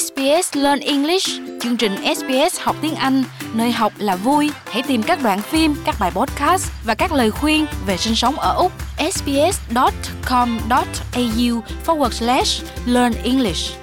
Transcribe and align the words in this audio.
SBS 0.00 0.56
Learn 0.56 0.80
English, 0.80 1.28
chương 1.60 1.76
trình 1.76 1.96
SBS 2.14 2.60
học 2.60 2.76
tiếng 2.82 2.94
Anh, 2.94 3.24
nơi 3.54 3.72
học 3.72 3.92
là 3.98 4.16
vui. 4.16 4.50
Hãy 4.64 4.82
tìm 4.82 5.02
các 5.02 5.22
đoạn 5.22 5.42
phim, 5.42 5.74
các 5.84 5.94
bài 6.00 6.10
podcast 6.10 6.70
và 6.84 6.94
các 6.94 7.12
lời 7.12 7.30
khuyên 7.30 7.66
về 7.86 7.96
sinh 7.96 8.14
sống 8.14 8.36
ở 8.36 8.54
Úc. 8.54 8.72
sbs.com.au 9.12 9.60
forward 11.86 12.10
slash 12.10 12.64
learn 12.86 13.12
English. 13.24 13.79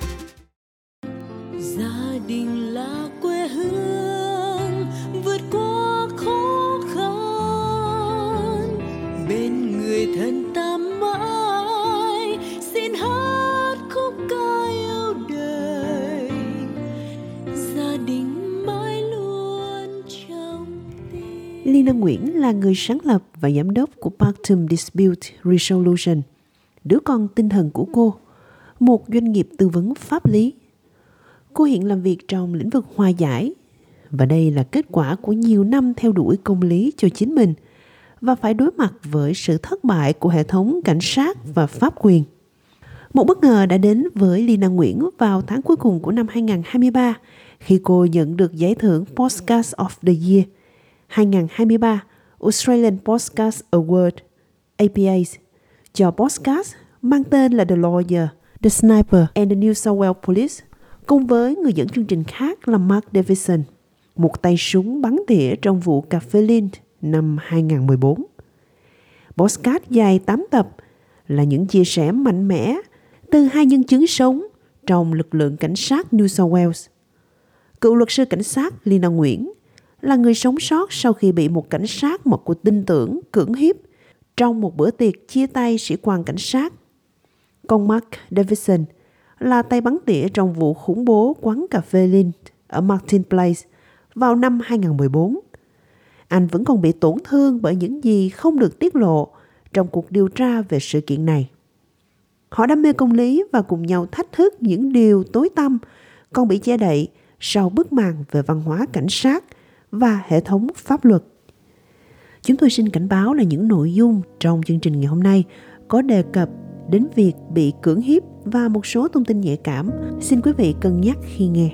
Là 22.48 22.54
người 22.54 22.74
sáng 22.76 22.98
lập 23.04 23.24
và 23.42 23.50
giám 23.50 23.74
đốc 23.74 23.90
của 24.00 24.10
Pactum 24.10 24.68
Dispute 24.68 25.30
Resolution, 25.44 26.22
đứa 26.84 27.00
con 27.00 27.28
tinh 27.36 27.50
thần 27.50 27.72
của 27.72 27.88
cô, 27.94 28.16
một 28.80 29.06
doanh 29.08 29.32
nghiệp 29.32 29.50
tư 29.58 29.68
vấn 29.68 29.96
pháp 29.96 30.26
lý. 30.26 30.54
Cô 31.54 31.64
hiện 31.64 31.86
làm 31.86 32.02
việc 32.02 32.28
trong 32.28 32.54
lĩnh 32.54 32.70
vực 32.70 32.86
hòa 32.96 33.10
giải 33.10 33.54
và 34.10 34.26
đây 34.26 34.52
là 34.52 34.64
kết 34.64 34.86
quả 34.92 35.16
của 35.16 35.34
nhiều 35.34 35.64
năm 35.64 35.94
theo 35.98 36.12
đuổi 36.12 36.38
công 36.44 36.62
lý 36.62 36.92
cho 36.98 37.10
chính 37.10 37.36
mình 37.36 37.54
và 38.22 38.36
phải 38.36 38.54
đối 38.54 38.72
mặt 38.72 38.94
với 39.04 39.34
sự 39.34 39.58
thất 39.58 39.84
bại 39.84 40.14
của 40.14 40.30
hệ 40.30 40.44
thống 40.44 40.80
cảnh 40.86 41.00
sát 41.02 41.38
và 41.56 41.68
pháp 41.68 41.94
quyền. 42.06 42.23
Một 43.14 43.23
bất 43.23 43.38
ngờ 43.38 43.66
đã 43.66 43.78
đến 43.78 44.04
với 44.16 44.44
Lina 44.44 44.68
Nguyễn 44.68 45.09
vào 45.18 45.42
tháng 45.42 45.62
cuối 45.62 45.76
cùng 45.76 46.00
của 46.00 46.11
năm 46.11 46.28
2023 46.30 47.14
khi 47.59 47.80
cô 47.84 48.06
nhận 48.06 48.38
được 48.38 48.54
giải 48.54 48.76
thưởng 48.76 49.06
Podcast 49.16 49.76
of 49.76 49.89
the 50.02 50.14
Year 50.30 50.45
2023 51.08 52.04
Australian 52.39 52.97
Podcast 53.05 53.61
Award 53.71 54.13
APA 54.77 55.16
cho 55.93 56.11
podcast 56.11 56.75
mang 57.02 57.23
tên 57.23 57.53
là 57.53 57.66
The 57.66 57.75
Lawyer, 57.75 58.27
The 58.61 58.69
Sniper 58.69 59.25
and 59.33 59.52
the 59.52 59.55
New 59.55 59.73
South 59.73 59.99
Wales 59.99 60.13
Police 60.13 60.65
cùng 61.05 61.27
với 61.27 61.55
người 61.55 61.73
dẫn 61.73 61.89
chương 61.89 62.05
trình 62.05 62.23
khác 62.23 62.67
là 62.67 62.77
Mark 62.77 63.05
Davison, 63.13 63.63
một 64.15 64.41
tay 64.41 64.58
súng 64.58 65.02
bắn 65.02 65.17
tỉa 65.27 65.55
trong 65.55 65.80
vụ 65.80 66.02
cà 66.02 66.19
phê 66.19 66.41
Lind 66.41 66.73
năm 67.02 67.38
2014. 67.41 68.23
Podcast 69.38 69.83
dài 69.89 70.19
8 70.19 70.45
tập 70.52 70.75
là 71.27 71.43
những 71.43 71.67
chia 71.67 71.83
sẻ 71.83 72.11
mạnh 72.11 72.47
mẽ 72.47 72.77
từ 73.31 73.43
hai 73.43 73.65
nhân 73.65 73.83
chứng 73.83 74.08
sống 74.08 74.47
trong 74.85 75.13
lực 75.13 75.35
lượng 75.35 75.58
cảnh 75.58 75.75
sát 75.75 76.08
New 76.11 76.27
South 76.27 76.53
Wales. 76.53 76.88
Cựu 77.81 77.95
luật 77.95 78.11
sư 78.11 78.25
cảnh 78.25 78.43
sát 78.43 78.73
Lina 78.83 79.08
Nguyễn 79.08 79.52
là 80.02 80.16
người 80.16 80.34
sống 80.34 80.59
sót 80.59 80.94
sau 80.94 81.14
khi 81.14 81.31
bị 81.31 81.50
một 81.50 81.70
cảnh 81.70 81.88
sát 81.88 82.28
mà 82.28 82.38
cuộc 82.38 82.64
tin 82.64 82.86
tưởng 82.86 83.20
cưỡng 83.31 83.53
hiếp 83.53 83.76
trong 84.38 84.62
một 84.62 84.78
bữa 84.78 84.92
tiệc 84.92 85.28
chia 85.28 85.48
tay 85.48 85.78
sĩ 85.78 85.95
quan 86.02 86.23
cảnh 86.23 86.38
sát. 86.38 86.73
Còn 87.67 87.88
Mark 87.88 88.06
Davison 88.31 88.86
là 89.39 89.62
tay 89.62 89.81
bắn 89.81 89.98
tỉa 90.06 90.28
trong 90.34 90.54
vụ 90.54 90.73
khủng 90.73 91.06
bố 91.06 91.36
quán 91.42 91.66
cà 91.70 91.81
phê 91.81 92.08
Lind 92.08 92.34
ở 92.67 92.81
Martin 92.81 93.23
Place 93.23 93.62
vào 94.16 94.36
năm 94.36 94.59
2014. 94.64 95.39
Anh 96.28 96.48
vẫn 96.48 96.66
còn 96.66 96.82
bị 96.82 96.92
tổn 96.92 97.17
thương 97.23 97.61
bởi 97.61 97.76
những 97.76 98.04
gì 98.04 98.30
không 98.30 98.59
được 98.59 98.80
tiết 98.80 98.95
lộ 98.95 99.28
trong 99.73 99.88
cuộc 99.88 100.11
điều 100.11 100.28
tra 100.28 100.61
về 100.61 100.80
sự 100.80 101.02
kiện 101.02 101.26
này. 101.26 101.50
Họ 102.50 102.66
đam 102.66 102.82
mê 102.82 102.94
công 102.94 103.14
lý 103.14 103.44
và 103.52 103.61
cùng 103.61 103.86
nhau 103.86 104.06
thách 104.06 104.32
thức 104.32 104.61
những 104.61 104.94
điều 104.94 105.23
tối 105.23 105.50
tăm 105.56 105.78
còn 106.34 106.48
bị 106.48 106.58
che 106.58 106.78
đậy 106.78 107.08
sau 107.39 107.70
bức 107.70 107.94
màn 107.94 108.23
về 108.32 108.42
văn 108.42 108.61
hóa 108.61 108.86
cảnh 108.94 109.08
sát 109.09 109.44
và 109.92 110.23
hệ 110.27 110.39
thống 110.39 110.67
pháp 110.75 111.05
luật. 111.05 111.23
Chúng 112.42 112.58
tôi 112.58 112.70
xin 112.70 112.89
cảnh 112.89 113.09
báo 113.09 113.33
là 113.33 113.43
những 113.43 113.67
nội 113.67 113.93
dung 113.93 114.21
trong 114.39 114.61
chương 114.65 114.80
trình 114.80 114.99
ngày 114.99 115.08
hôm 115.08 115.23
nay 115.23 115.43
có 115.87 116.02
đề 116.02 116.23
cập 116.33 116.49
đến 116.89 117.08
việc 117.15 117.33
bị 117.53 117.73
cưỡng 117.81 118.02
hiếp 118.02 118.23
và 118.43 118.67
một 118.67 118.86
số 118.86 119.08
thông 119.08 119.26
tin 119.26 119.42
nhạy 119.42 119.58
cảm. 119.58 119.92
Xin 120.20 120.42
quý 120.42 120.52
vị 120.58 120.76
cân 120.81 121.02
nhắc 121.02 121.17
khi 121.21 121.47
nghe. 121.47 121.70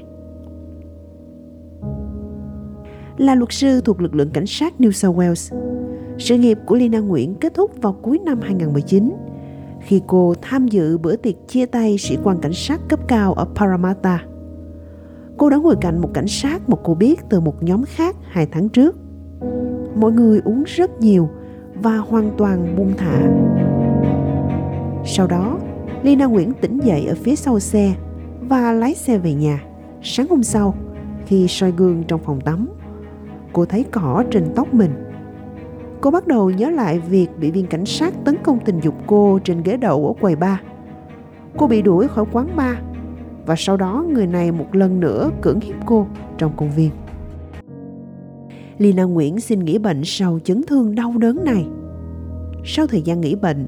Là 3.18 3.35
luật 3.35 3.52
sư 3.53 3.81
thuộc 3.81 4.02
lực 4.02 4.16
lượng 4.16 4.29
cảnh 4.29 4.47
sát 4.47 4.73
New 4.79 4.91
South 4.91 5.18
Wales, 5.18 5.57
sự 6.18 6.38
nghiệp 6.38 6.57
của 6.66 6.75
Lina 6.75 7.00
Nguyễn 7.00 7.35
kết 7.35 7.53
thúc 7.53 7.81
vào 7.81 7.94
cuối 7.94 8.19
năm 8.25 8.40
2019 8.41 9.13
khi 9.81 10.02
cô 10.07 10.34
tham 10.41 10.68
dự 10.68 10.97
bữa 10.97 11.16
tiệc 11.16 11.35
chia 11.47 11.66
tay 11.66 11.97
sĩ 11.97 12.18
quan 12.23 12.40
cảnh 12.41 12.53
sát 12.53 12.81
cấp 12.90 13.00
cao 13.07 13.34
ở 13.34 13.46
Parramatta. 13.56 14.25
Cô 15.38 15.50
đã 15.50 15.58
ngồi 15.58 15.76
cạnh 15.82 16.02
một 16.02 16.10
cảnh 16.14 16.28
sát 16.28 16.70
một 16.70 16.80
cô 16.84 16.96
biết 16.96 17.22
từ 17.30 17.40
một 17.40 17.64
nhóm 17.64 17.84
khác 17.86 18.16
hai 18.28 18.46
tháng 18.52 18.70
trước. 18.70 18.96
Mọi 19.96 20.12
người 20.12 20.42
uống 20.46 20.64
rất 20.68 21.00
nhiều 21.00 21.30
và 21.76 21.98
hoàn 21.98 22.32
toàn 22.38 22.76
buông 22.78 22.94
thả. 22.98 23.22
Sau 25.06 25.28
đó, 25.28 25.60
Lina 26.04 26.26
Nguyễn 26.26 26.54
tỉnh 26.62 26.80
dậy 26.80 27.06
ở 27.06 27.16
phía 27.16 27.36
sau 27.36 27.60
xe 27.60 27.94
và 28.50 28.72
lái 28.72 28.94
xe 28.94 29.18
về 29.18 29.34
nhà. 29.34 29.64
Sáng 30.02 30.28
hôm 30.30 30.44
sau, 30.44 30.76
khi 31.26 31.48
soi 31.48 31.72
gương 31.72 32.04
trong 32.08 32.22
phòng 32.24 32.42
tắm, 32.42 32.70
cô 33.54 33.66
thấy 33.66 33.86
cỏ 33.92 34.24
trên 34.32 34.44
tóc 34.56 34.74
mình. 34.74 34.92
Cô 36.02 36.12
bắt 36.12 36.28
đầu 36.28 36.50
nhớ 36.50 36.70
lại 36.70 37.00
việc 37.00 37.28
bị 37.40 37.52
viên 37.52 37.68
cảnh 37.68 37.86
sát 37.86 38.14
tấn 38.26 38.36
công 38.44 38.60
tình 38.66 38.80
dục 38.80 38.96
cô 39.08 39.40
trên 39.44 39.64
ghế 39.64 39.78
đậu 39.78 40.08
ở 40.08 40.14
quầy 40.22 40.36
bar. 40.36 40.58
Cô 41.58 41.68
bị 41.68 41.82
đuổi 41.82 42.08
khỏi 42.08 42.26
quán 42.32 42.48
bar 42.56 42.76
và 43.46 43.56
sau 43.58 43.78
đó 43.78 44.06
người 44.09 44.28
này 44.28 44.52
một 44.52 44.76
lần 44.76 45.00
nữa 45.00 45.31
cưỡng 45.42 45.59
hiếp 45.59 45.76
cô 45.86 46.08
trong 46.38 46.52
công 46.58 46.72
viên. 46.72 46.92
Lina 48.78 49.04
Nguyễn 49.04 49.40
xin 49.40 49.59
nghỉ 49.59 49.78
bệnh 49.78 50.02
sau 50.06 50.40
chấn 50.44 50.64
thương 50.68 50.96
đau 50.96 51.14
đớn 51.18 51.46
này. 51.46 51.68
Sau 52.66 52.88
thời 52.88 53.02
gian 53.02 53.22
nghỉ 53.22 53.36
bệnh, 53.36 53.68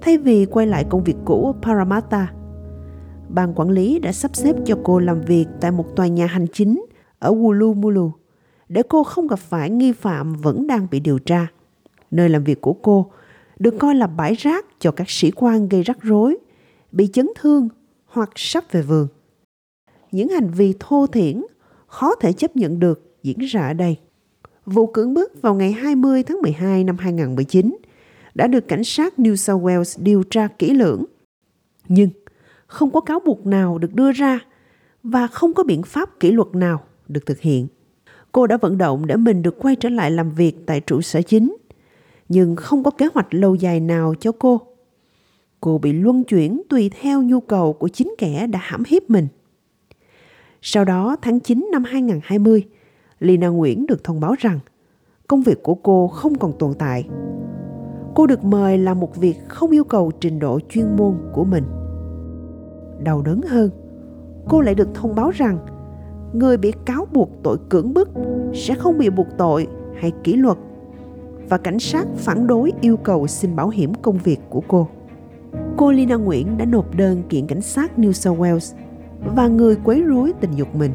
thay 0.00 0.18
vì 0.18 0.46
quay 0.46 0.66
lại 0.66 0.84
công 0.88 1.04
việc 1.04 1.16
cũ 1.24 1.46
ở 1.46 1.52
Parramatta, 1.62 2.32
ban 3.28 3.54
quản 3.54 3.70
lý 3.70 3.98
đã 3.98 4.12
sắp 4.12 4.36
xếp 4.36 4.56
cho 4.64 4.78
cô 4.84 4.98
làm 4.98 5.20
việc 5.20 5.46
tại 5.60 5.70
một 5.70 5.96
tòa 5.96 6.06
nhà 6.06 6.26
hành 6.26 6.46
chính 6.52 6.86
ở 7.18 7.30
Woolloomooloo 7.30 8.10
để 8.68 8.82
cô 8.88 9.04
không 9.04 9.28
gặp 9.28 9.38
phải 9.38 9.70
nghi 9.70 9.92
phạm 9.92 10.32
vẫn 10.32 10.66
đang 10.66 10.86
bị 10.90 11.00
điều 11.00 11.18
tra. 11.18 11.46
Nơi 12.10 12.28
làm 12.28 12.44
việc 12.44 12.60
của 12.60 12.72
cô 12.72 13.10
được 13.58 13.74
coi 13.78 13.94
là 13.94 14.06
bãi 14.06 14.34
rác 14.34 14.66
cho 14.78 14.90
các 14.90 15.10
sĩ 15.10 15.30
quan 15.30 15.68
gây 15.68 15.82
rắc 15.82 16.02
rối, 16.02 16.38
bị 16.92 17.06
chấn 17.12 17.28
thương 17.40 17.68
hoặc 18.06 18.30
sắp 18.36 18.64
về 18.72 18.82
vườn. 18.82 19.08
Những 20.12 20.28
hành 20.28 20.50
vi 20.50 20.74
thô 20.80 21.06
thiển, 21.06 21.42
khó 21.86 22.14
thể 22.14 22.32
chấp 22.32 22.56
nhận 22.56 22.78
được 22.78 23.16
diễn 23.22 23.38
ra 23.38 23.66
ở 23.66 23.72
đây. 23.72 23.96
Vụ 24.66 24.86
cưỡng 24.86 25.14
bức 25.14 25.42
vào 25.42 25.54
ngày 25.54 25.72
20 25.72 26.22
tháng 26.22 26.38
12 26.42 26.84
năm 26.84 26.98
2019 26.98 27.76
đã 28.34 28.46
được 28.46 28.68
cảnh 28.68 28.84
sát 28.84 29.14
New 29.18 29.36
South 29.36 29.62
Wales 29.62 30.02
điều 30.04 30.22
tra 30.22 30.48
kỹ 30.58 30.70
lưỡng. 30.70 31.04
Nhưng 31.88 32.10
không 32.66 32.90
có 32.90 33.00
cáo 33.00 33.20
buộc 33.20 33.46
nào 33.46 33.78
được 33.78 33.94
đưa 33.94 34.12
ra 34.12 34.40
và 35.02 35.26
không 35.26 35.54
có 35.54 35.62
biện 35.62 35.82
pháp 35.82 36.20
kỷ 36.20 36.32
luật 36.32 36.48
nào 36.54 36.84
được 37.08 37.26
thực 37.26 37.40
hiện. 37.40 37.66
Cô 38.32 38.46
đã 38.46 38.56
vận 38.56 38.78
động 38.78 39.06
để 39.06 39.16
mình 39.16 39.42
được 39.42 39.58
quay 39.58 39.76
trở 39.76 39.88
lại 39.88 40.10
làm 40.10 40.30
việc 40.30 40.56
tại 40.66 40.80
trụ 40.80 41.00
sở 41.00 41.22
chính, 41.22 41.56
nhưng 42.28 42.56
không 42.56 42.84
có 42.84 42.90
kế 42.90 43.08
hoạch 43.14 43.34
lâu 43.34 43.54
dài 43.54 43.80
nào 43.80 44.14
cho 44.20 44.32
cô. 44.32 44.75
Cô 45.60 45.78
bị 45.78 45.92
luân 45.92 46.24
chuyển 46.24 46.62
tùy 46.68 46.90
theo 47.00 47.22
nhu 47.22 47.40
cầu 47.40 47.72
của 47.72 47.88
chính 47.88 48.14
kẻ 48.18 48.46
đã 48.46 48.58
hãm 48.62 48.82
hiếp 48.86 49.10
mình. 49.10 49.28
Sau 50.62 50.84
đó, 50.84 51.16
tháng 51.22 51.40
9 51.40 51.68
năm 51.72 51.84
2020, 51.84 52.64
Lina 53.20 53.48
Nguyễn 53.48 53.86
được 53.86 54.04
thông 54.04 54.20
báo 54.20 54.34
rằng 54.38 54.58
công 55.26 55.42
việc 55.42 55.62
của 55.62 55.74
cô 55.74 56.08
không 56.08 56.38
còn 56.38 56.52
tồn 56.58 56.74
tại. 56.78 57.08
Cô 58.14 58.26
được 58.26 58.44
mời 58.44 58.78
làm 58.78 59.00
một 59.00 59.16
việc 59.16 59.36
không 59.48 59.70
yêu 59.70 59.84
cầu 59.84 60.10
trình 60.20 60.38
độ 60.38 60.60
chuyên 60.68 60.96
môn 60.96 61.14
của 61.32 61.44
mình. 61.44 61.64
Đau 63.04 63.22
đớn 63.22 63.40
hơn, 63.42 63.70
cô 64.48 64.60
lại 64.60 64.74
được 64.74 64.88
thông 64.94 65.14
báo 65.14 65.30
rằng 65.30 65.58
người 66.32 66.56
bị 66.56 66.72
cáo 66.84 67.06
buộc 67.12 67.30
tội 67.42 67.58
cưỡng 67.68 67.94
bức 67.94 68.08
sẽ 68.54 68.74
không 68.74 68.98
bị 68.98 69.10
buộc 69.10 69.26
tội 69.38 69.66
hay 69.94 70.12
kỷ 70.24 70.32
luật 70.32 70.58
và 71.48 71.58
cảnh 71.58 71.78
sát 71.78 72.06
phản 72.16 72.46
đối 72.46 72.72
yêu 72.80 72.96
cầu 72.96 73.26
xin 73.26 73.56
bảo 73.56 73.68
hiểm 73.68 73.94
công 73.94 74.18
việc 74.18 74.40
của 74.50 74.62
cô. 74.68 74.88
Cô 75.78 75.92
Lina 75.92 76.14
Nguyễn 76.16 76.58
đã 76.58 76.64
nộp 76.64 76.94
đơn 76.96 77.22
kiện 77.28 77.46
cảnh 77.46 77.60
sát 77.60 77.92
New 77.96 78.12
South 78.12 78.40
Wales 78.40 78.76
và 79.34 79.48
người 79.48 79.76
quấy 79.84 80.02
rối 80.02 80.32
tình 80.40 80.50
dục 80.52 80.74
mình. 80.74 80.90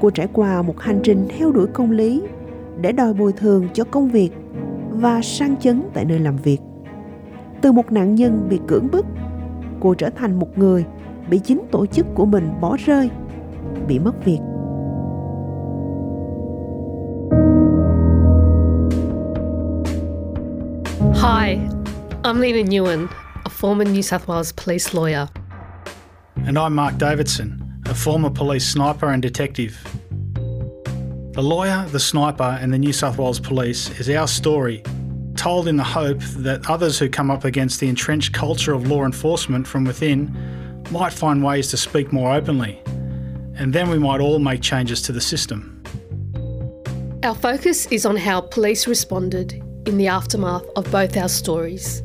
Cô 0.00 0.10
trải 0.10 0.28
qua 0.32 0.62
một 0.62 0.80
hành 0.80 1.00
trình 1.02 1.28
theo 1.38 1.52
đuổi 1.52 1.66
công 1.66 1.90
lý 1.90 2.22
để 2.80 2.92
đòi 2.92 3.14
bồi 3.14 3.32
thường 3.32 3.68
cho 3.74 3.84
công 3.84 4.08
việc 4.08 4.30
và 4.90 5.20
sang 5.22 5.56
chấn 5.56 5.82
tại 5.94 6.04
nơi 6.04 6.18
làm 6.18 6.36
việc. 6.36 6.58
Từ 7.62 7.72
một 7.72 7.92
nạn 7.92 8.14
nhân 8.14 8.46
bị 8.50 8.60
cưỡng 8.66 8.88
bức, 8.92 9.06
cô 9.80 9.94
trở 9.94 10.10
thành 10.10 10.38
một 10.38 10.58
người 10.58 10.84
bị 11.30 11.38
chính 11.38 11.60
tổ 11.70 11.86
chức 11.86 12.06
của 12.14 12.26
mình 12.26 12.48
bỏ 12.60 12.76
rơi, 12.86 13.10
bị 13.88 13.98
mất 13.98 14.24
việc. 14.24 14.38
Hi, 21.14 21.58
I'm 22.22 22.40
Lena 22.40 22.70
Newen, 22.70 23.06
former 23.60 23.84
New 23.84 24.02
South 24.02 24.26
Wales 24.26 24.52
police 24.52 24.94
lawyer. 24.94 25.28
And 26.46 26.58
I'm 26.58 26.74
Mark 26.74 26.96
Davidson, 26.96 27.82
a 27.84 27.94
former 27.94 28.30
police 28.30 28.66
sniper 28.66 29.10
and 29.10 29.20
detective. 29.20 29.78
The 31.34 31.42
lawyer, 31.42 31.84
the 31.90 32.00
sniper, 32.00 32.58
and 32.58 32.72
the 32.72 32.78
New 32.78 32.94
South 32.94 33.18
Wales 33.18 33.38
Police 33.38 34.00
is 34.00 34.08
our 34.08 34.26
story, 34.26 34.82
told 35.36 35.68
in 35.68 35.76
the 35.76 35.84
hope 35.84 36.20
that 36.38 36.70
others 36.70 36.98
who 36.98 37.10
come 37.10 37.30
up 37.30 37.44
against 37.44 37.80
the 37.80 37.88
entrenched 37.90 38.32
culture 38.32 38.72
of 38.72 38.88
law 38.88 39.04
enforcement 39.04 39.66
from 39.66 39.84
within 39.84 40.34
might 40.90 41.12
find 41.12 41.44
ways 41.44 41.68
to 41.68 41.76
speak 41.76 42.14
more 42.14 42.32
openly, 42.32 42.80
and 43.56 43.74
then 43.74 43.90
we 43.90 43.98
might 43.98 44.22
all 44.22 44.38
make 44.38 44.62
changes 44.62 45.02
to 45.02 45.12
the 45.12 45.20
system. 45.20 45.82
Our 47.22 47.34
focus 47.34 47.84
is 47.92 48.06
on 48.06 48.16
how 48.16 48.40
police 48.40 48.86
responded 48.86 49.52
in 49.86 49.98
the 49.98 50.06
aftermath 50.06 50.64
of 50.76 50.90
both 50.90 51.14
our 51.14 51.28
stories. 51.28 52.02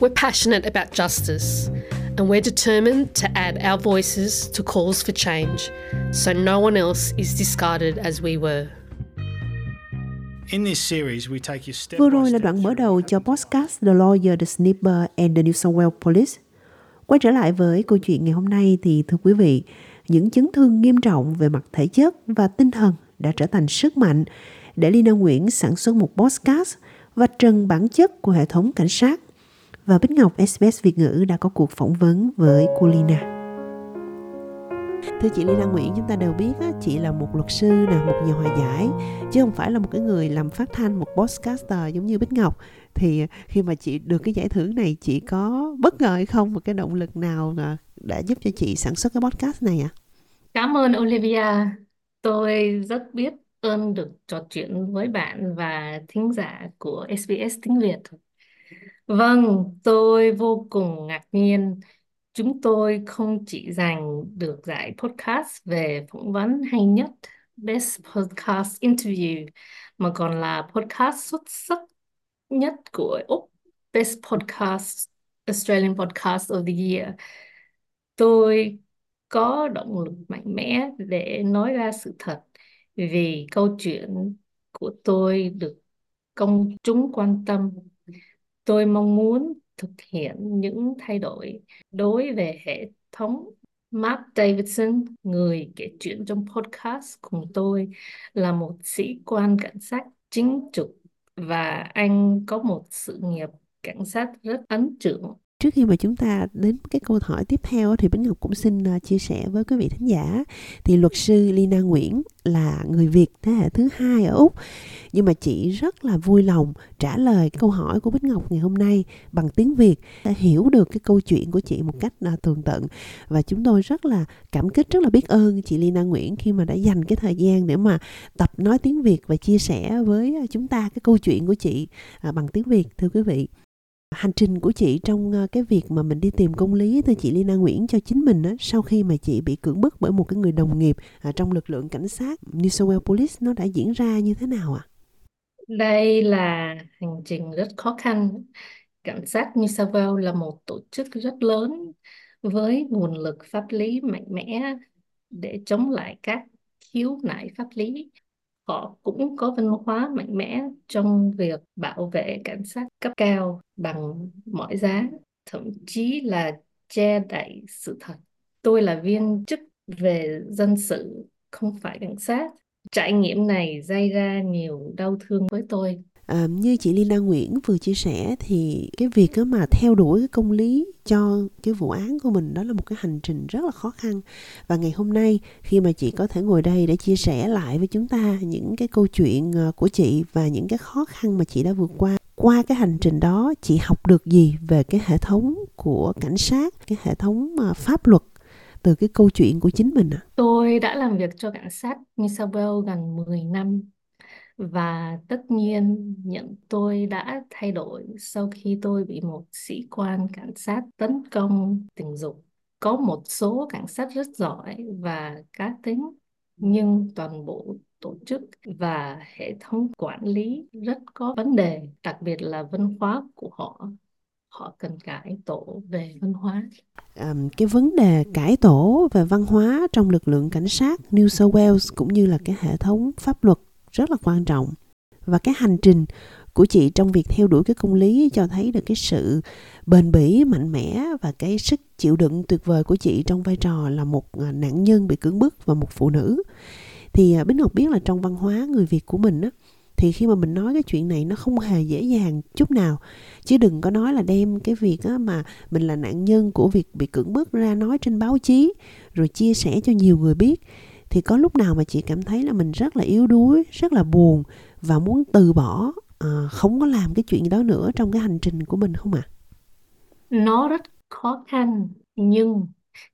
We're 0.00 0.10
passionate 0.10 0.66
about 0.66 0.92
justice 0.92 1.70
and 2.18 2.28
we're 2.28 2.42
determined 2.42 3.14
to 3.14 3.28
add 3.34 3.58
our 3.64 3.78
voices 3.78 4.50
to 4.52 4.62
calls 4.62 5.02
for 5.02 5.12
change 5.12 5.70
so 6.12 6.32
no 6.34 6.60
one 6.60 6.76
else 6.76 7.14
is 7.16 7.38
discarded 7.38 7.98
as 7.98 8.20
we 8.22 8.36
were. 8.36 8.68
In 10.50 10.64
this 10.64 10.78
series, 10.88 11.30
we 11.30 11.38
take 11.38 11.66
you 11.66 11.72
step 11.72 12.00
Vừa 12.00 12.10
rồi 12.10 12.30
là 12.30 12.38
đoạn 12.38 12.62
mở 12.62 12.74
đầu 12.74 13.00
cho 13.06 13.18
podcast 13.18 13.80
The 13.80 13.92
Lawyer, 13.92 14.36
The 14.36 14.46
Sniper 14.46 15.04
and 15.16 15.36
the 15.36 15.42
New 15.42 15.52
South 15.52 15.76
Wales 15.76 15.90
Police. 16.00 16.40
Quay 17.06 17.18
trở 17.18 17.30
lại 17.30 17.52
với 17.52 17.82
câu 17.82 17.98
chuyện 17.98 18.24
ngày 18.24 18.32
hôm 18.32 18.44
nay 18.44 18.78
thì 18.82 19.02
thưa 19.08 19.16
quý 19.22 19.32
vị, 19.32 19.62
những 20.08 20.30
chấn 20.30 20.48
thương 20.52 20.80
nghiêm 20.80 21.00
trọng 21.00 21.34
về 21.34 21.48
mặt 21.48 21.64
thể 21.72 21.86
chất 21.86 22.14
và 22.26 22.48
tinh 22.48 22.70
thần 22.70 22.94
đã 23.18 23.32
trở 23.36 23.46
thành 23.46 23.68
sức 23.68 23.96
mạnh 23.96 24.24
để 24.76 24.90
Lina 24.90 25.12
Nguyễn 25.12 25.50
sản 25.50 25.76
xuất 25.76 25.94
một 25.94 26.10
podcast 26.16 26.76
và 27.14 27.26
trần 27.26 27.68
bản 27.68 27.88
chất 27.88 28.22
của 28.22 28.32
hệ 28.32 28.44
thống 28.44 28.72
cảnh 28.72 28.88
sát. 28.88 29.20
Và 29.86 29.98
Bích 29.98 30.10
Ngọc 30.10 30.32
SBS 30.38 30.82
Việt 30.82 30.98
ngữ 30.98 31.24
đã 31.28 31.36
có 31.36 31.48
cuộc 31.48 31.70
phỏng 31.70 31.92
vấn 31.92 32.30
với 32.36 32.66
cô 32.80 32.86
Lina. 32.86 33.20
Thưa 35.20 35.28
chị 35.34 35.44
Lina 35.44 35.64
Nguyễn, 35.64 35.92
chúng 35.96 36.08
ta 36.08 36.16
đều 36.16 36.32
biết 36.32 36.52
á, 36.60 36.72
chị 36.80 36.98
là 36.98 37.12
một 37.12 37.28
luật 37.34 37.50
sư 37.50 37.66
nè, 37.66 38.04
một 38.06 38.22
nhà 38.26 38.32
hòa 38.32 38.56
giải 38.58 38.88
chứ 39.32 39.40
không 39.40 39.52
phải 39.52 39.70
là 39.70 39.78
một 39.78 39.88
cái 39.92 40.00
người 40.00 40.28
làm 40.28 40.50
phát 40.50 40.68
thanh 40.72 40.98
một 40.98 41.06
podcaster 41.16 41.94
giống 41.94 42.06
như 42.06 42.18
Bích 42.18 42.32
Ngọc 42.32 42.58
thì 42.94 43.26
khi 43.46 43.62
mà 43.62 43.74
chị 43.74 43.98
được 43.98 44.18
cái 44.18 44.34
giải 44.34 44.48
thưởng 44.48 44.74
này 44.74 44.96
chị 45.00 45.20
có 45.20 45.74
bất 45.78 46.00
ngờ 46.00 46.14
hay 46.14 46.26
không 46.26 46.52
một 46.52 46.64
cái 46.64 46.74
động 46.74 46.94
lực 46.94 47.16
nào 47.16 47.54
là 47.56 47.76
đã 47.96 48.18
giúp 48.18 48.38
cho 48.40 48.50
chị 48.56 48.76
sản 48.76 48.94
xuất 48.94 49.12
cái 49.12 49.20
podcast 49.20 49.62
này 49.62 49.80
ạ? 49.80 49.90
À? 49.94 49.98
Cảm 50.54 50.76
ơn 50.76 50.92
Olivia. 50.98 51.44
Tôi 52.22 52.80
rất 52.88 53.14
biết 53.14 53.32
ơn 53.60 53.94
được 53.94 54.08
trò 54.26 54.44
chuyện 54.50 54.92
với 54.92 55.08
bạn 55.08 55.54
và 55.54 56.00
thính 56.08 56.32
giả 56.32 56.70
của 56.78 57.06
SBS 57.18 57.56
tiếng 57.62 57.78
Việt. 57.78 58.00
Vâng, 59.06 59.74
tôi 59.84 60.32
vô 60.32 60.66
cùng 60.70 61.06
ngạc 61.06 61.22
nhiên. 61.32 61.80
Chúng 62.32 62.60
tôi 62.60 63.02
không 63.06 63.44
chỉ 63.46 63.72
giành 63.72 64.24
được 64.38 64.60
giải 64.64 64.94
podcast 64.98 65.64
về 65.64 66.06
phỏng 66.10 66.32
vấn 66.32 66.62
hay 66.72 66.84
nhất 66.84 67.10
Best 67.56 68.00
Podcast 68.14 68.82
Interview 68.82 69.46
mà 69.98 70.12
còn 70.14 70.40
là 70.40 70.68
podcast 70.74 71.24
xuất 71.24 71.42
sắc 71.46 71.78
nhất 72.48 72.74
của 72.92 73.20
Úc 73.28 73.52
Best 73.92 74.18
Podcast 74.30 75.08
Australian 75.46 75.96
Podcast 75.96 76.52
of 76.52 76.66
the 76.66 76.72
Year. 76.96 77.14
Tôi 78.16 78.78
có 79.28 79.68
động 79.68 80.00
lực 80.04 80.14
mạnh 80.28 80.54
mẽ 80.54 80.90
để 80.98 81.42
nói 81.46 81.72
ra 81.72 81.92
sự 81.92 82.14
thật 82.18 82.42
vì 82.96 83.46
câu 83.50 83.76
chuyện 83.78 84.36
của 84.72 84.92
tôi 85.04 85.48
được 85.56 85.78
công 86.34 86.76
chúng 86.82 87.12
quan 87.12 87.44
tâm. 87.46 87.70
Tôi 88.66 88.86
mong 88.86 89.16
muốn 89.16 89.52
thực 89.76 89.90
hiện 90.10 90.60
những 90.60 90.94
thay 90.98 91.18
đổi 91.18 91.60
đối 91.92 92.32
về 92.32 92.60
hệ 92.64 92.90
thống. 93.12 93.50
Mark 93.90 94.20
Davidson, 94.36 95.04
người 95.22 95.72
kể 95.76 95.90
chuyện 96.00 96.24
trong 96.24 96.46
podcast 96.54 97.16
cùng 97.20 97.50
tôi, 97.54 97.88
là 98.34 98.52
một 98.52 98.76
sĩ 98.84 99.18
quan 99.24 99.56
cảnh 99.62 99.80
sát 99.80 100.02
chính 100.30 100.68
trực 100.72 100.88
và 101.36 101.90
anh 101.94 102.44
có 102.46 102.58
một 102.62 102.84
sự 102.90 103.18
nghiệp 103.22 103.48
cảnh 103.82 104.04
sát 104.04 104.32
rất 104.42 104.60
ấn 104.68 104.96
tượng. 105.04 105.34
Trước 105.62 105.74
khi 105.74 105.84
mà 105.84 105.96
chúng 105.96 106.16
ta 106.16 106.46
đến 106.52 106.76
cái 106.90 107.00
câu 107.00 107.18
hỏi 107.22 107.44
tiếp 107.44 107.60
theo 107.62 107.96
thì 107.96 108.08
Bính 108.08 108.22
Ngọc 108.22 108.40
cũng 108.40 108.54
xin 108.54 108.84
à, 108.84 108.98
chia 108.98 109.18
sẻ 109.18 109.48
với 109.48 109.64
quý 109.64 109.76
vị 109.76 109.88
thính 109.88 110.08
giả. 110.08 110.44
Thì 110.84 110.96
luật 110.96 111.12
sư 111.14 111.52
Lina 111.52 111.80
Nguyễn 111.80 112.22
là 112.44 112.84
người 112.88 113.08
Việt 113.08 113.26
thế 113.42 113.52
hệ 113.52 113.68
thứ 113.68 113.88
hai 113.96 114.24
ở 114.24 114.36
Úc, 114.36 114.54
nhưng 115.12 115.24
mà 115.24 115.32
chị 115.32 115.70
rất 115.70 116.04
là 116.04 116.16
vui 116.16 116.42
lòng 116.42 116.72
trả 116.98 117.16
lời 117.16 117.50
câu 117.50 117.70
hỏi 117.70 118.00
của 118.00 118.10
Bích 118.10 118.24
Ngọc 118.24 118.52
ngày 118.52 118.60
hôm 118.60 118.74
nay 118.74 119.04
bằng 119.32 119.48
tiếng 119.48 119.74
Việt, 119.74 120.00
đã 120.24 120.30
hiểu 120.36 120.68
được 120.70 120.88
cái 120.90 121.00
câu 121.00 121.20
chuyện 121.20 121.50
của 121.50 121.60
chị 121.60 121.82
một 121.82 122.00
cách 122.00 122.12
à, 122.20 122.36
tường 122.42 122.62
tận. 122.62 122.86
Và 123.28 123.42
chúng 123.42 123.64
tôi 123.64 123.82
rất 123.82 124.04
là 124.04 124.24
cảm 124.52 124.68
kích, 124.68 124.90
rất 124.90 125.02
là 125.02 125.10
biết 125.10 125.28
ơn 125.28 125.62
chị 125.62 125.78
Lina 125.78 126.02
Nguyễn 126.02 126.36
khi 126.36 126.52
mà 126.52 126.64
đã 126.64 126.74
dành 126.74 127.04
cái 127.04 127.16
thời 127.16 127.34
gian 127.34 127.66
để 127.66 127.76
mà 127.76 127.98
tập 128.36 128.52
nói 128.56 128.78
tiếng 128.78 129.02
Việt 129.02 129.20
và 129.26 129.36
chia 129.36 129.58
sẻ 129.58 130.02
với 130.02 130.36
à, 130.36 130.46
chúng 130.50 130.68
ta 130.68 130.80
cái 130.80 131.00
câu 131.02 131.18
chuyện 131.18 131.46
của 131.46 131.54
chị 131.54 131.88
bằng 132.34 132.48
tiếng 132.48 132.64
Việt, 132.64 132.98
thưa 132.98 133.08
quý 133.08 133.22
vị 133.22 133.48
hành 134.16 134.32
trình 134.32 134.60
của 134.60 134.72
chị 134.72 135.00
trong 135.04 135.32
ờ, 135.32 135.46
cái 135.52 135.62
việc 135.62 135.82
mà 135.88 136.02
mình 136.02 136.20
đi 136.20 136.30
tìm 136.30 136.54
công 136.54 136.74
lý 136.74 137.02
từ 137.02 137.14
chị 137.14 137.30
Lina 137.30 137.54
Nguyễn 137.54 137.86
cho 137.86 137.98
chính 138.00 138.24
mình 138.24 138.42
á, 138.42 138.52
sau 138.58 138.82
khi 138.82 139.02
mà 139.02 139.16
chị 139.16 139.40
bị 139.40 139.56
cưỡng 139.56 139.80
bức 139.80 140.00
bởi 140.00 140.12
một 140.12 140.24
cái 140.24 140.36
người 140.36 140.52
đồng 140.52 140.78
nghiệp 140.78 140.96
à, 141.20 141.32
trong 141.32 141.52
lực 141.52 141.70
lượng 141.70 141.88
cảnh 141.88 142.08
sát 142.08 142.40
New 142.52 142.68
South 142.68 142.90
Wales 142.90 143.00
Police 143.00 143.34
nó 143.40 143.52
đã 143.52 143.64
diễn 143.64 143.92
ra 143.92 144.18
như 144.18 144.34
thế 144.34 144.46
nào 144.46 144.74
ạ? 144.74 144.82
À? 144.84 144.90
Đây 145.68 146.22
là 146.22 146.74
hành 147.00 147.22
trình 147.24 147.50
rất 147.50 147.68
khó 147.76 147.96
khăn. 147.98 148.44
Cảnh 149.04 149.26
sát 149.26 149.50
New 149.54 149.66
South 149.66 149.90
Wales 149.90 150.16
là 150.16 150.32
một 150.32 150.58
tổ 150.66 150.80
chức 150.90 151.06
rất 151.12 151.42
lớn 151.42 151.92
với 152.42 152.86
nguồn 152.90 153.18
lực 153.18 153.38
pháp 153.50 153.64
lý 153.68 154.00
mạnh 154.00 154.24
mẽ 154.28 154.74
để 155.30 155.60
chống 155.66 155.90
lại 155.90 156.16
các 156.22 156.42
khiếu 156.80 157.18
nại 157.22 157.48
pháp 157.56 157.66
lý 157.74 158.10
họ 158.66 158.96
cũng 159.02 159.36
có 159.36 159.50
văn 159.56 159.66
hóa 159.66 160.08
mạnh 160.08 160.36
mẽ 160.36 160.62
trong 160.88 161.30
việc 161.30 161.60
bảo 161.76 162.10
vệ 162.12 162.40
cảnh 162.44 162.64
sát 162.64 162.86
cấp 163.00 163.12
cao 163.16 163.60
bằng 163.76 164.30
mọi 164.46 164.76
giá, 164.76 165.08
thậm 165.46 165.70
chí 165.86 166.20
là 166.20 166.58
che 166.88 167.18
đậy 167.18 167.62
sự 167.68 167.96
thật. 168.00 168.14
Tôi 168.62 168.82
là 168.82 169.00
viên 169.00 169.44
chức 169.46 169.60
về 169.86 170.42
dân 170.48 170.76
sự, 170.76 171.26
không 171.50 171.76
phải 171.80 171.98
cảnh 171.98 172.16
sát. 172.18 172.50
Trải 172.92 173.12
nghiệm 173.12 173.46
này 173.46 173.80
gây 173.88 174.10
ra 174.10 174.42
nhiều 174.42 174.92
đau 174.96 175.16
thương 175.20 175.46
với 175.50 175.62
tôi 175.68 176.02
À, 176.26 176.46
như 176.50 176.76
chị 176.76 176.92
Lina 176.92 177.16
Nguyễn 177.16 177.58
vừa 177.66 177.78
chia 177.78 177.94
sẻ 177.94 178.36
thì 178.38 178.90
cái 178.96 179.08
việc 179.14 179.32
đó 179.36 179.44
mà 179.44 179.66
theo 179.70 179.94
đuổi 179.94 180.20
cái 180.20 180.28
công 180.28 180.52
lý 180.52 180.86
cho 181.04 181.38
cái 181.62 181.74
vụ 181.74 181.90
án 181.90 182.18
của 182.22 182.30
mình 182.30 182.54
đó 182.54 182.62
là 182.62 182.72
một 182.72 182.86
cái 182.86 182.96
hành 183.00 183.20
trình 183.20 183.46
rất 183.48 183.64
là 183.64 183.70
khó 183.70 183.90
khăn 183.90 184.20
và 184.66 184.76
ngày 184.76 184.92
hôm 184.96 185.12
nay 185.12 185.40
khi 185.62 185.80
mà 185.80 185.92
chị 185.92 186.10
có 186.10 186.26
thể 186.26 186.42
ngồi 186.42 186.62
đây 186.62 186.86
để 186.86 186.96
chia 186.96 187.16
sẻ 187.16 187.48
lại 187.48 187.78
với 187.78 187.86
chúng 187.86 188.08
ta 188.08 188.38
những 188.40 188.76
cái 188.76 188.88
câu 188.88 189.06
chuyện 189.06 189.52
ờ, 189.52 189.72
của 189.76 189.88
chị 189.88 190.24
và 190.32 190.48
những 190.48 190.68
cái 190.68 190.78
khó 190.78 191.04
khăn 191.04 191.38
mà 191.38 191.44
chị 191.44 191.62
đã 191.62 191.72
vượt 191.72 191.90
qua 191.98 192.16
qua 192.34 192.62
cái 192.62 192.76
hành 192.76 192.98
trình 193.00 193.20
đó 193.20 193.54
chị 193.60 193.78
học 193.82 194.06
được 194.06 194.26
gì 194.26 194.56
về 194.68 194.82
cái 194.82 195.00
hệ 195.04 195.18
thống 195.18 195.54
của 195.76 196.12
cảnh 196.20 196.36
sát 196.36 196.74
cái 196.86 196.98
hệ 197.02 197.14
thống 197.14 197.56
ờ, 197.58 197.74
pháp 197.74 198.06
luật 198.06 198.22
từ 198.82 198.94
cái 198.94 199.08
câu 199.08 199.30
chuyện 199.30 199.60
của 199.60 199.70
chính 199.70 199.90
mình 199.94 200.10
ạ? 200.10 200.20
À? 200.22 200.26
Tôi 200.36 200.78
đã 200.78 200.94
làm 200.94 201.16
việc 201.16 201.30
cho 201.36 201.50
cảnh 201.50 201.70
sát 201.70 201.98
New 202.16 202.28
South 202.28 202.50
Wales 202.50 202.80
gần 202.80 203.16
10 203.16 203.44
năm 203.44 203.82
và 204.56 205.18
tất 205.28 205.42
nhiên 205.50 206.14
nhận 206.24 206.56
tôi 206.68 207.06
đã 207.06 207.44
thay 207.50 207.72
đổi 207.72 208.06
sau 208.18 208.50
khi 208.54 208.78
tôi 208.82 209.04
bị 209.04 209.20
một 209.20 209.44
sĩ 209.52 209.86
quan 209.90 210.28
cảnh 210.32 210.52
sát 210.56 210.82
tấn 210.96 211.22
công 211.30 211.86
tình 211.94 212.16
dục. 212.16 212.44
Có 212.80 212.96
một 212.96 213.22
số 213.26 213.66
cảnh 213.70 213.86
sát 213.86 214.08
rất 214.14 214.26
giỏi 214.36 214.76
và 214.98 215.42
cá 215.52 215.76
tính, 215.82 216.10
nhưng 216.56 217.08
toàn 217.14 217.46
bộ 217.46 217.76
tổ 218.00 218.18
chức 218.26 218.42
và 218.78 219.20
hệ 219.34 219.56
thống 219.60 219.88
quản 219.98 220.24
lý 220.24 220.68
rất 220.72 220.98
có 221.14 221.34
vấn 221.36 221.56
đề, 221.56 221.88
đặc 222.02 222.22
biệt 222.22 222.42
là 222.42 222.62
văn 222.62 222.96
hóa 223.00 223.22
của 223.34 223.50
họ. 223.52 223.88
Họ 224.48 224.76
cần 224.78 224.98
cải 224.98 225.38
tổ 225.46 225.82
về 225.88 226.14
văn 226.20 226.32
hóa. 226.32 226.68
à, 227.14 227.34
cái 227.56 227.68
vấn 227.68 227.96
đề 227.96 228.24
cải 228.34 228.56
tổ 228.56 229.08
về 229.12 229.24
văn 229.24 229.46
hóa 229.46 229.86
trong 229.92 230.10
lực 230.10 230.28
lượng 230.28 230.50
cảnh 230.50 230.68
sát 230.68 231.00
New 231.10 231.28
South 231.28 231.54
Wales 231.54 231.92
cũng 231.94 232.08
như 232.08 232.26
là 232.26 232.38
cái 232.44 232.56
hệ 232.60 232.76
thống 232.76 233.10
pháp 233.20 233.44
luật 233.44 233.58
rất 233.96 234.10
là 234.10 234.16
quan 234.22 234.44
trọng. 234.44 234.68
Và 235.24 235.38
cái 235.38 235.54
hành 235.58 235.76
trình 235.82 236.04
của 236.52 236.66
chị 236.66 236.90
trong 236.90 237.12
việc 237.12 237.28
theo 237.28 237.46
đuổi 237.46 237.64
cái 237.64 237.74
công 237.74 237.94
lý 237.94 238.30
cho 238.32 238.46
thấy 238.46 238.72
được 238.72 238.86
cái 238.86 238.96
sự 238.96 239.40
bền 239.86 240.12
bỉ 240.12 240.44
mạnh 240.44 240.72
mẽ 240.72 241.04
và 241.22 241.32
cái 241.32 241.58
sức 241.58 241.80
chịu 241.98 242.16
đựng 242.16 242.42
tuyệt 242.48 242.64
vời 242.64 242.84
của 242.84 242.96
chị 242.96 243.22
trong 243.22 243.42
vai 243.42 243.56
trò 243.56 243.88
là 243.88 244.04
một 244.04 244.32
à, 244.32 244.52
nạn 244.52 244.84
nhân 244.84 245.08
bị 245.08 245.16
cưỡng 245.16 245.38
bức 245.38 245.66
và 245.66 245.74
một 245.74 245.90
phụ 245.90 246.10
nữ. 246.10 246.42
Thì 247.12 247.34
à, 247.34 247.44
bính 247.44 247.56
ngọc 247.56 247.74
biết 247.74 247.90
là 247.90 247.98
trong 247.98 248.20
văn 248.20 248.34
hóa 248.34 248.66
người 248.70 248.86
việt 248.86 249.06
của 249.06 249.18
mình 249.18 249.40
á 249.40 249.50
thì 249.96 250.12
khi 250.12 250.26
mà 250.26 250.34
mình 250.34 250.54
nói 250.54 250.72
cái 250.72 250.82
chuyện 250.82 251.08
này 251.08 251.24
nó 251.24 251.36
không 251.36 251.58
hề 251.58 251.82
dễ 251.82 252.02
dàng 252.02 252.40
chút 252.54 252.70
nào. 252.70 252.98
Chứ 253.44 253.58
đừng 253.58 253.80
có 253.80 253.90
nói 253.90 254.12
là 254.12 254.22
đem 254.22 254.60
cái 254.60 254.74
việc 254.74 255.02
á, 255.02 255.18
mà 255.18 255.44
mình 255.70 255.82
là 255.82 255.96
nạn 255.96 256.24
nhân 256.24 256.52
của 256.52 256.68
việc 256.68 256.94
bị 256.94 257.06
cưỡng 257.06 257.32
bức 257.32 257.52
ra 257.52 257.74
nói 257.74 257.98
trên 257.98 258.18
báo 258.18 258.38
chí 258.38 258.72
rồi 259.14 259.28
chia 259.28 259.54
sẻ 259.54 259.80
cho 259.84 259.92
nhiều 259.92 260.18
người 260.18 260.34
biết 260.34 260.60
thì 261.10 261.20
có 261.20 261.36
lúc 261.36 261.56
nào 261.56 261.74
mà 261.74 261.84
chị 261.84 262.02
cảm 262.02 262.22
thấy 262.22 262.42
là 262.42 262.52
mình 262.52 262.72
rất 262.72 262.96
là 262.96 263.04
yếu 263.04 263.26
đuối 263.26 263.62
rất 263.72 263.92
là 263.92 264.02
buồn 264.04 264.42
và 264.82 264.98
muốn 264.98 265.24
từ 265.32 265.52
bỏ 265.52 265.92
à, 266.18 266.28
không 266.50 266.80
có 266.80 266.86
làm 266.86 267.14
cái 267.14 267.22
chuyện 267.22 267.48
đó 267.48 267.62
nữa 267.62 267.90
trong 267.94 268.12
cái 268.12 268.22
hành 268.22 268.38
trình 268.42 268.62
của 268.62 268.76
mình 268.76 268.94
không 268.94 269.14
ạ 269.14 269.22
à? 269.24 269.30
nó 270.30 270.68
rất 270.68 270.82
khó 271.08 271.44
khăn 271.48 271.88
nhưng 272.16 272.66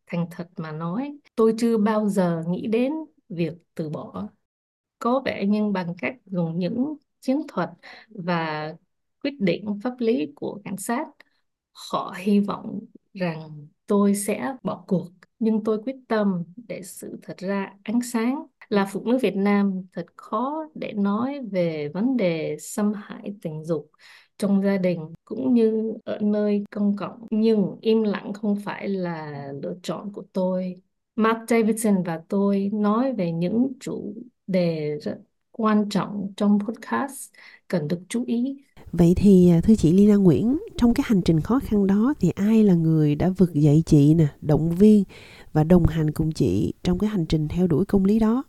Thành 0.06 0.26
thật 0.30 0.49
mà 0.58 0.72
nói, 0.72 1.18
tôi 1.37 1.54
chưa 1.58 1.78
bao 1.78 2.08
giờ 2.08 2.44
nghĩ 2.49 2.66
đến 2.66 2.92
việc 3.28 3.54
từ 3.75 3.90
bỏ. 3.90 4.28
Có 4.99 5.22
vẻ 5.26 5.46
như 5.46 5.70
bằng 5.70 5.94
cách 5.99 6.16
dùng 6.26 6.58
những 6.58 6.94
chiến 7.20 7.38
thuật 7.49 7.70
và 8.11 8.75
quyết 9.22 9.34
định 9.40 9.80
pháp 9.84 9.94
lý 10.00 10.32
của 10.37 10.61
cảnh 10.64 10.76
sát, 10.76 11.06
họ 11.72 12.14
hy 12.18 12.40
vọng 12.40 12.80
rằng 13.14 13.68
tôi 13.87 14.14
sẽ 14.14 14.56
bỏ 14.62 14.84
cuộc. 14.88 15.08
Nhưng 15.42 15.64
tôi 15.64 15.82
quyết 15.82 15.96
tâm 16.08 16.44
để 16.68 16.82
sự 16.82 17.18
thật 17.22 17.38
ra 17.38 17.75
ánh 17.82 18.00
sáng 18.02 18.46
là 18.68 18.88
phụ 18.92 19.04
nữ 19.04 19.18
Việt 19.18 19.37
Nam. 19.37 19.82
Thật 19.92 20.06
khó 20.16 20.64
để 20.75 20.92
nói 20.92 21.40
về 21.50 21.88
vấn 21.94 22.16
đề 22.16 22.56
xâm 22.61 22.92
hại 22.92 23.34
tình 23.42 23.64
dục 23.64 23.90
trong 24.38 24.62
gia 24.62 24.78
đình 24.78 25.14
cũng 25.25 25.54
như 25.54 25.94
ở 26.04 26.18
nơi 26.22 26.64
công 26.70 26.96
cộng. 26.96 27.26
Nhưng 27.30 27.76
im 27.80 28.02
lặng 28.02 28.32
không 28.32 28.56
phải 28.64 28.88
là 28.88 29.46
lựa 29.62 29.75
chọn 29.82 30.12
của 30.12 30.25
tôi. 30.32 30.82
Mark 31.16 31.38
Davidson 31.49 32.02
và 32.02 32.22
tôi 32.28 32.70
nói 32.72 33.12
về 33.12 33.32
những 33.32 33.72
chủ 33.80 34.14
đề 34.46 34.96
rất 35.02 35.18
quan 35.50 35.88
trọng 35.88 36.32
trong 36.37 36.58
podcast 36.66 37.32
cần 37.68 37.88
được 37.88 38.00
chú 38.08 38.25
ý. 38.26 38.64
Vậy 38.92 39.12
thì 39.16 39.50
à, 39.50 39.61
thưa 39.61 39.75
chị 39.75 39.92
Lina 39.92 40.14
Nguyễn, 40.16 40.58
trong 40.76 40.94
cái 40.94 41.04
hành 41.06 41.22
trình 41.22 41.40
khó 41.40 41.61
khăn 41.64 41.87
đó 41.87 42.14
thì 42.20 42.30
ai 42.30 42.64
là 42.64 42.75
người 42.75 43.14
đã 43.14 43.28
vực 43.28 43.54
dậy 43.54 43.82
chị 43.87 44.14
nè, 44.14 44.26
động 44.40 44.70
viên 44.70 45.04
và 45.52 45.64
đồng 45.64 45.87
hành 45.87 46.11
cùng 46.11 46.32
chị 46.32 46.75
trong 46.82 46.99
cái 46.99 47.11
hành 47.11 47.26
trình 47.26 47.49
theo 47.49 47.66
đuổi 47.66 47.84
công 47.84 48.04
lý 48.04 48.18
đó? 48.18 48.44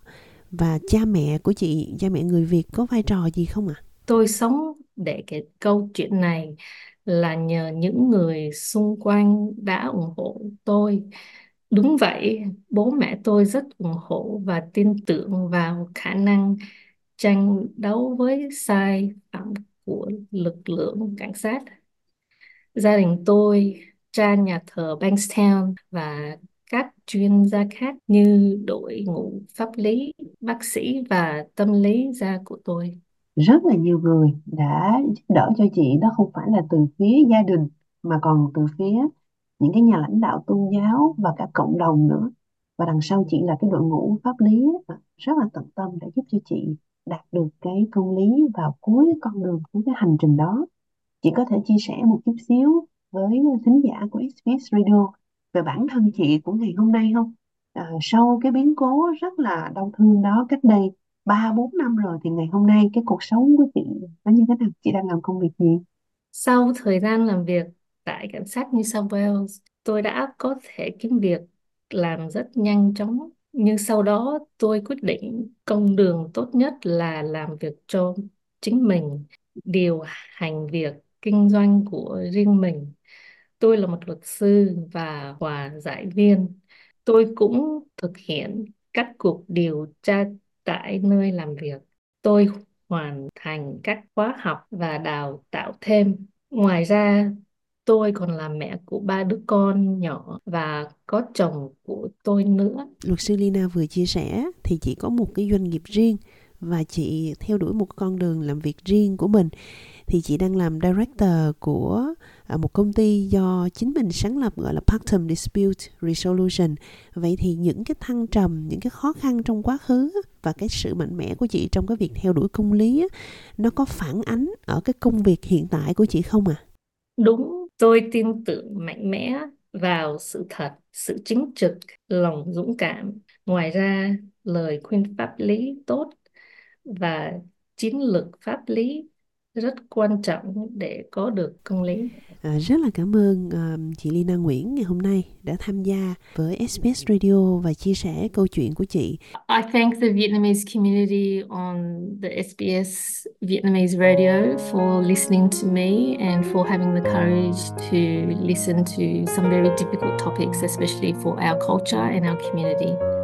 Và 0.51 0.79
cha 0.87 0.99
mẹ 1.05 1.37
của 1.37 1.53
chị, 1.53 1.95
cha 1.99 2.09
mẹ 2.09 2.23
người 2.23 2.45
Việt 2.45 2.63
có 2.73 2.85
vai 2.85 3.03
trò 3.03 3.29
gì 3.33 3.45
không 3.45 3.67
ạ? 3.67 3.75
À? 3.77 3.83
Tôi 4.05 4.27
sống 4.27 4.53
để 4.95 5.23
cái 5.27 5.43
câu 5.59 5.89
chuyện 5.93 6.21
này 6.21 6.55
là 7.05 7.35
nhờ 7.35 7.71
những 7.75 8.09
người 8.09 8.51
xung 8.51 8.99
quanh 8.99 9.51
đã 9.57 9.87
ủng 9.87 10.13
hộ 10.17 10.41
tôi. 10.63 11.03
Đúng 11.69 11.97
vậy, 11.97 12.39
bố 12.69 12.91
mẹ 12.91 13.19
tôi 13.23 13.45
rất 13.45 13.63
ủng 13.77 13.93
hộ 14.01 14.41
và 14.45 14.63
tin 14.73 14.95
tưởng 15.05 15.49
vào 15.49 15.89
khả 15.95 16.13
năng 16.15 16.55
tranh 17.17 17.67
đấu 17.77 18.15
với 18.19 18.49
sai 18.57 19.11
của 19.85 20.09
lực 20.31 20.69
lượng 20.69 21.15
cảnh 21.17 21.33
sát. 21.33 21.63
Gia 22.75 22.97
đình 22.97 23.23
tôi, 23.25 23.75
cha 24.11 24.35
nhà 24.35 24.61
thờ 24.67 24.97
Bankstown 24.99 25.73
và 25.91 26.37
các 26.71 26.93
chuyên 27.05 27.45
gia 27.45 27.63
khác 27.71 27.95
như 28.07 28.57
đội 28.65 29.03
ngũ 29.07 29.41
pháp 29.55 29.69
lý, 29.75 30.13
bác 30.41 30.63
sĩ 30.63 31.03
và 31.09 31.45
tâm 31.55 31.73
lý 31.73 32.11
gia 32.13 32.39
của 32.45 32.57
tôi. 32.65 33.01
Rất 33.35 33.65
là 33.65 33.75
nhiều 33.75 33.99
người 33.99 34.33
đã 34.45 34.99
giúp 35.07 35.23
đỡ 35.27 35.49
cho 35.57 35.65
chị 35.73 35.97
đó 36.01 36.11
không 36.17 36.31
phải 36.33 36.45
là 36.51 36.61
từ 36.69 36.77
phía 36.97 37.15
gia 37.29 37.41
đình 37.43 37.67
mà 38.03 38.19
còn 38.21 38.51
từ 38.53 38.65
phía 38.77 38.95
những 39.59 39.73
cái 39.73 39.81
nhà 39.81 39.97
lãnh 39.97 40.21
đạo 40.21 40.43
tôn 40.47 40.69
giáo 40.73 41.15
và 41.17 41.33
cả 41.37 41.47
cộng 41.53 41.77
đồng 41.77 42.07
nữa. 42.07 42.29
Và 42.77 42.85
đằng 42.85 43.01
sau 43.01 43.25
chị 43.29 43.37
là 43.43 43.57
cái 43.59 43.69
đội 43.71 43.81
ngũ 43.81 44.19
pháp 44.23 44.35
lý 44.39 44.65
rất 45.17 45.33
là 45.37 45.45
tận 45.53 45.63
tâm 45.75 45.89
để 46.01 46.07
giúp 46.15 46.25
cho 46.27 46.37
chị 46.45 46.75
đạt 47.05 47.21
được 47.31 47.47
cái 47.61 47.87
công 47.91 48.17
lý 48.17 48.23
vào 48.53 48.77
cuối 48.81 49.05
con 49.21 49.43
đường 49.43 49.61
cuối 49.71 49.83
cái 49.85 49.95
hành 49.97 50.17
trình 50.21 50.37
đó. 50.37 50.65
Chị 51.21 51.31
có 51.35 51.45
thể 51.49 51.57
chia 51.65 51.75
sẻ 51.87 51.93
một 52.05 52.19
chút 52.25 52.35
xíu 52.47 52.87
với 53.11 53.39
thính 53.65 53.81
giả 53.83 54.07
của 54.11 54.19
SBS 54.19 54.71
Radio 54.71 55.13
về 55.53 55.61
bản 55.61 55.87
thân 55.91 56.11
chị 56.15 56.39
của 56.39 56.53
ngày 56.53 56.73
hôm 56.77 56.91
nay 56.91 57.11
không? 57.15 57.33
À, 57.73 57.91
sau 58.01 58.39
cái 58.43 58.51
biến 58.51 58.73
cố 58.75 59.11
rất 59.21 59.39
là 59.39 59.71
đau 59.75 59.91
thương 59.97 60.21
đó 60.21 60.45
cách 60.49 60.59
đây 60.63 60.91
3 61.25 61.53
4 61.57 61.71
năm 61.77 61.95
rồi 61.95 62.17
thì 62.23 62.29
ngày 62.29 62.47
hôm 62.51 62.67
nay 62.67 62.89
cái 62.93 63.03
cuộc 63.05 63.23
sống 63.23 63.57
của 63.57 63.65
chị 63.75 63.81
nó 64.25 64.31
như 64.31 64.43
thế 64.47 64.55
nào? 64.59 64.69
Chị 64.83 64.91
đang 64.91 65.07
làm 65.07 65.21
công 65.21 65.39
việc 65.39 65.51
gì? 65.57 65.79
Sau 66.31 66.71
thời 66.83 66.99
gian 66.99 67.25
làm 67.25 67.45
việc 67.45 67.65
tại 68.03 68.27
cảnh 68.33 68.47
sát 68.47 68.67
New 68.71 68.83
South 68.83 69.13
Wales, 69.13 69.47
tôi 69.83 70.01
đã 70.01 70.33
có 70.37 70.55
thể 70.63 70.89
kiếm 70.99 71.19
việc 71.19 71.41
làm 71.89 72.29
rất 72.29 72.49
nhanh 72.55 72.93
chóng. 72.93 73.29
Nhưng 73.53 73.77
sau 73.77 74.03
đó 74.03 74.39
tôi 74.57 74.81
quyết 74.85 74.95
định 75.03 75.53
con 75.65 75.95
đường 75.95 76.31
tốt 76.33 76.49
nhất 76.53 76.73
là 76.83 77.21
làm 77.21 77.57
việc 77.59 77.73
cho 77.87 78.15
chính 78.61 78.87
mình, 78.87 79.25
điều 79.63 80.01
hành 80.05 80.67
việc 80.67 80.93
kinh 81.21 81.49
doanh 81.49 81.85
của 81.91 82.21
riêng 82.31 82.61
mình 82.61 82.93
Tôi 83.59 83.77
là 83.77 83.87
một 83.87 83.99
luật 84.07 84.19
sư 84.23 84.77
và 84.93 85.35
hòa 85.41 85.73
giải 85.79 86.07
viên. 86.15 86.59
Tôi 87.05 87.33
cũng 87.35 87.83
thực 87.97 88.17
hiện 88.17 88.65
các 88.93 89.07
cuộc 89.17 89.45
điều 89.49 89.87
tra 90.03 90.25
tại 90.63 90.99
nơi 91.03 91.31
làm 91.31 91.55
việc. 91.55 91.81
Tôi 92.21 92.49
hoàn 92.89 93.29
thành 93.35 93.79
các 93.83 94.05
khóa 94.15 94.35
học 94.39 94.67
và 94.71 94.97
đào 94.97 95.45
tạo 95.51 95.73
thêm. 95.81 96.27
Ngoài 96.49 96.85
ra, 96.85 97.31
tôi 97.85 98.11
còn 98.11 98.31
là 98.31 98.49
mẹ 98.49 98.77
của 98.85 98.99
ba 98.99 99.23
đứa 99.23 99.39
con 99.47 99.99
nhỏ 99.99 100.39
và 100.45 100.87
có 101.07 101.21
chồng 101.33 101.69
của 101.83 102.07
tôi 102.23 102.43
nữa. 102.43 102.87
Luật 103.03 103.19
sư 103.19 103.35
Lina 103.35 103.67
vừa 103.67 103.85
chia 103.85 104.05
sẻ 104.05 104.45
thì 104.63 104.77
chị 104.77 104.95
có 104.95 105.09
một 105.09 105.33
cái 105.35 105.49
doanh 105.51 105.63
nghiệp 105.63 105.81
riêng 105.85 106.17
và 106.59 106.83
chị 106.83 107.33
theo 107.39 107.57
đuổi 107.57 107.73
một 107.73 107.95
con 107.95 108.19
đường 108.19 108.41
làm 108.41 108.59
việc 108.59 108.85
riêng 108.85 109.17
của 109.17 109.27
mình 109.27 109.49
thì 110.07 110.21
chị 110.21 110.37
đang 110.37 110.55
làm 110.55 110.79
director 110.81 111.29
của 111.59 112.13
à, 112.43 112.57
một 112.57 112.73
công 112.73 112.93
ty 112.93 113.27
do 113.29 113.69
chính 113.73 113.93
mình 113.93 114.11
sáng 114.11 114.37
lập 114.37 114.55
gọi 114.55 114.73
là 114.73 114.81
Part-time 114.87 115.29
Dispute 115.29 115.85
Resolution. 116.01 116.75
Vậy 117.13 117.35
thì 117.39 117.55
những 117.55 117.83
cái 117.83 117.95
thăng 117.99 118.27
trầm, 118.27 118.67
những 118.67 118.79
cái 118.79 118.89
khó 118.89 119.13
khăn 119.13 119.43
trong 119.43 119.63
quá 119.63 119.77
khứ 119.77 120.11
và 120.41 120.53
cái 120.53 120.69
sự 120.69 120.95
mạnh 120.95 121.17
mẽ 121.17 121.35
của 121.35 121.47
chị 121.47 121.69
trong 121.71 121.87
cái 121.87 121.97
việc 121.97 122.11
theo 122.15 122.33
đuổi 122.33 122.49
công 122.49 122.73
lý 122.73 123.07
nó 123.57 123.69
có 123.69 123.85
phản 123.85 124.21
ánh 124.25 124.53
ở 124.65 124.81
cái 124.81 124.93
công 124.99 125.23
việc 125.23 125.43
hiện 125.43 125.67
tại 125.67 125.93
của 125.93 126.05
chị 126.05 126.21
không 126.21 126.47
à? 126.47 126.55
Đúng, 127.17 127.62
tôi 127.83 128.09
tin 128.11 128.43
tưởng 128.45 128.85
mạnh 128.85 129.11
mẽ 129.11 129.39
vào 129.73 130.17
sự 130.19 130.45
thật, 130.49 130.75
sự 130.93 131.17
chính 131.25 131.51
trực, 131.55 131.77
lòng 132.07 132.53
dũng 132.53 132.77
cảm. 132.77 133.19
Ngoài 133.45 133.71
ra, 133.71 134.15
lời 134.43 134.79
khuyên 134.83 135.15
pháp 135.17 135.33
lý 135.37 135.83
tốt 135.87 136.09
và 136.83 137.33
chiến 137.75 137.99
lược 138.01 138.25
pháp 138.41 138.59
lý 138.67 139.09
rất 139.55 139.73
quan 139.89 140.21
trọng 140.21 140.67
để 140.77 141.03
có 141.11 141.29
được 141.29 141.63
công 141.63 141.83
lý. 141.83 142.09
À, 142.41 142.59
rất 142.59 142.79
là 142.79 142.89
cảm 142.93 143.15
ơn 143.15 143.47
uh, 143.47 143.97
chị 143.97 144.09
Lina 144.09 144.35
Nguyễn 144.35 144.75
ngày 144.75 144.83
hôm 144.83 144.97
nay 144.97 145.23
đã 145.43 145.55
tham 145.59 145.83
gia 145.83 146.15
với 146.35 146.67
SBS 146.67 147.03
Radio 147.09 147.57
và 147.63 147.73
chia 147.73 147.93
sẻ 147.93 148.27
câu 148.33 148.47
chuyện 148.47 148.73
của 148.73 148.85
chị. 148.85 149.17
I 149.33 149.61
thank 149.73 149.93
the 150.01 150.09
Vietnamese 150.09 150.63
community 150.73 151.41
on 151.49 151.77
the 152.21 152.41
SBS 152.43 153.25
Vietnamese 153.41 153.97
radio 153.97 154.57
for 154.71 155.07
listening 155.07 155.49
to 155.61 155.67
me 155.71 156.15
and 156.19 156.45
for 156.45 156.67
having 156.67 157.03
the 157.03 157.09
courage 157.11 157.59
to 157.91 157.97
listen 158.47 158.75
to 158.77 159.31
some 159.35 159.49
very 159.49 159.69
difficult 159.77 160.19
topics, 160.19 160.63
especially 160.63 161.13
for 161.23 161.39
our 161.39 161.59
culture 161.67 162.15
and 162.15 162.25
our 162.25 162.37
community. 162.49 163.22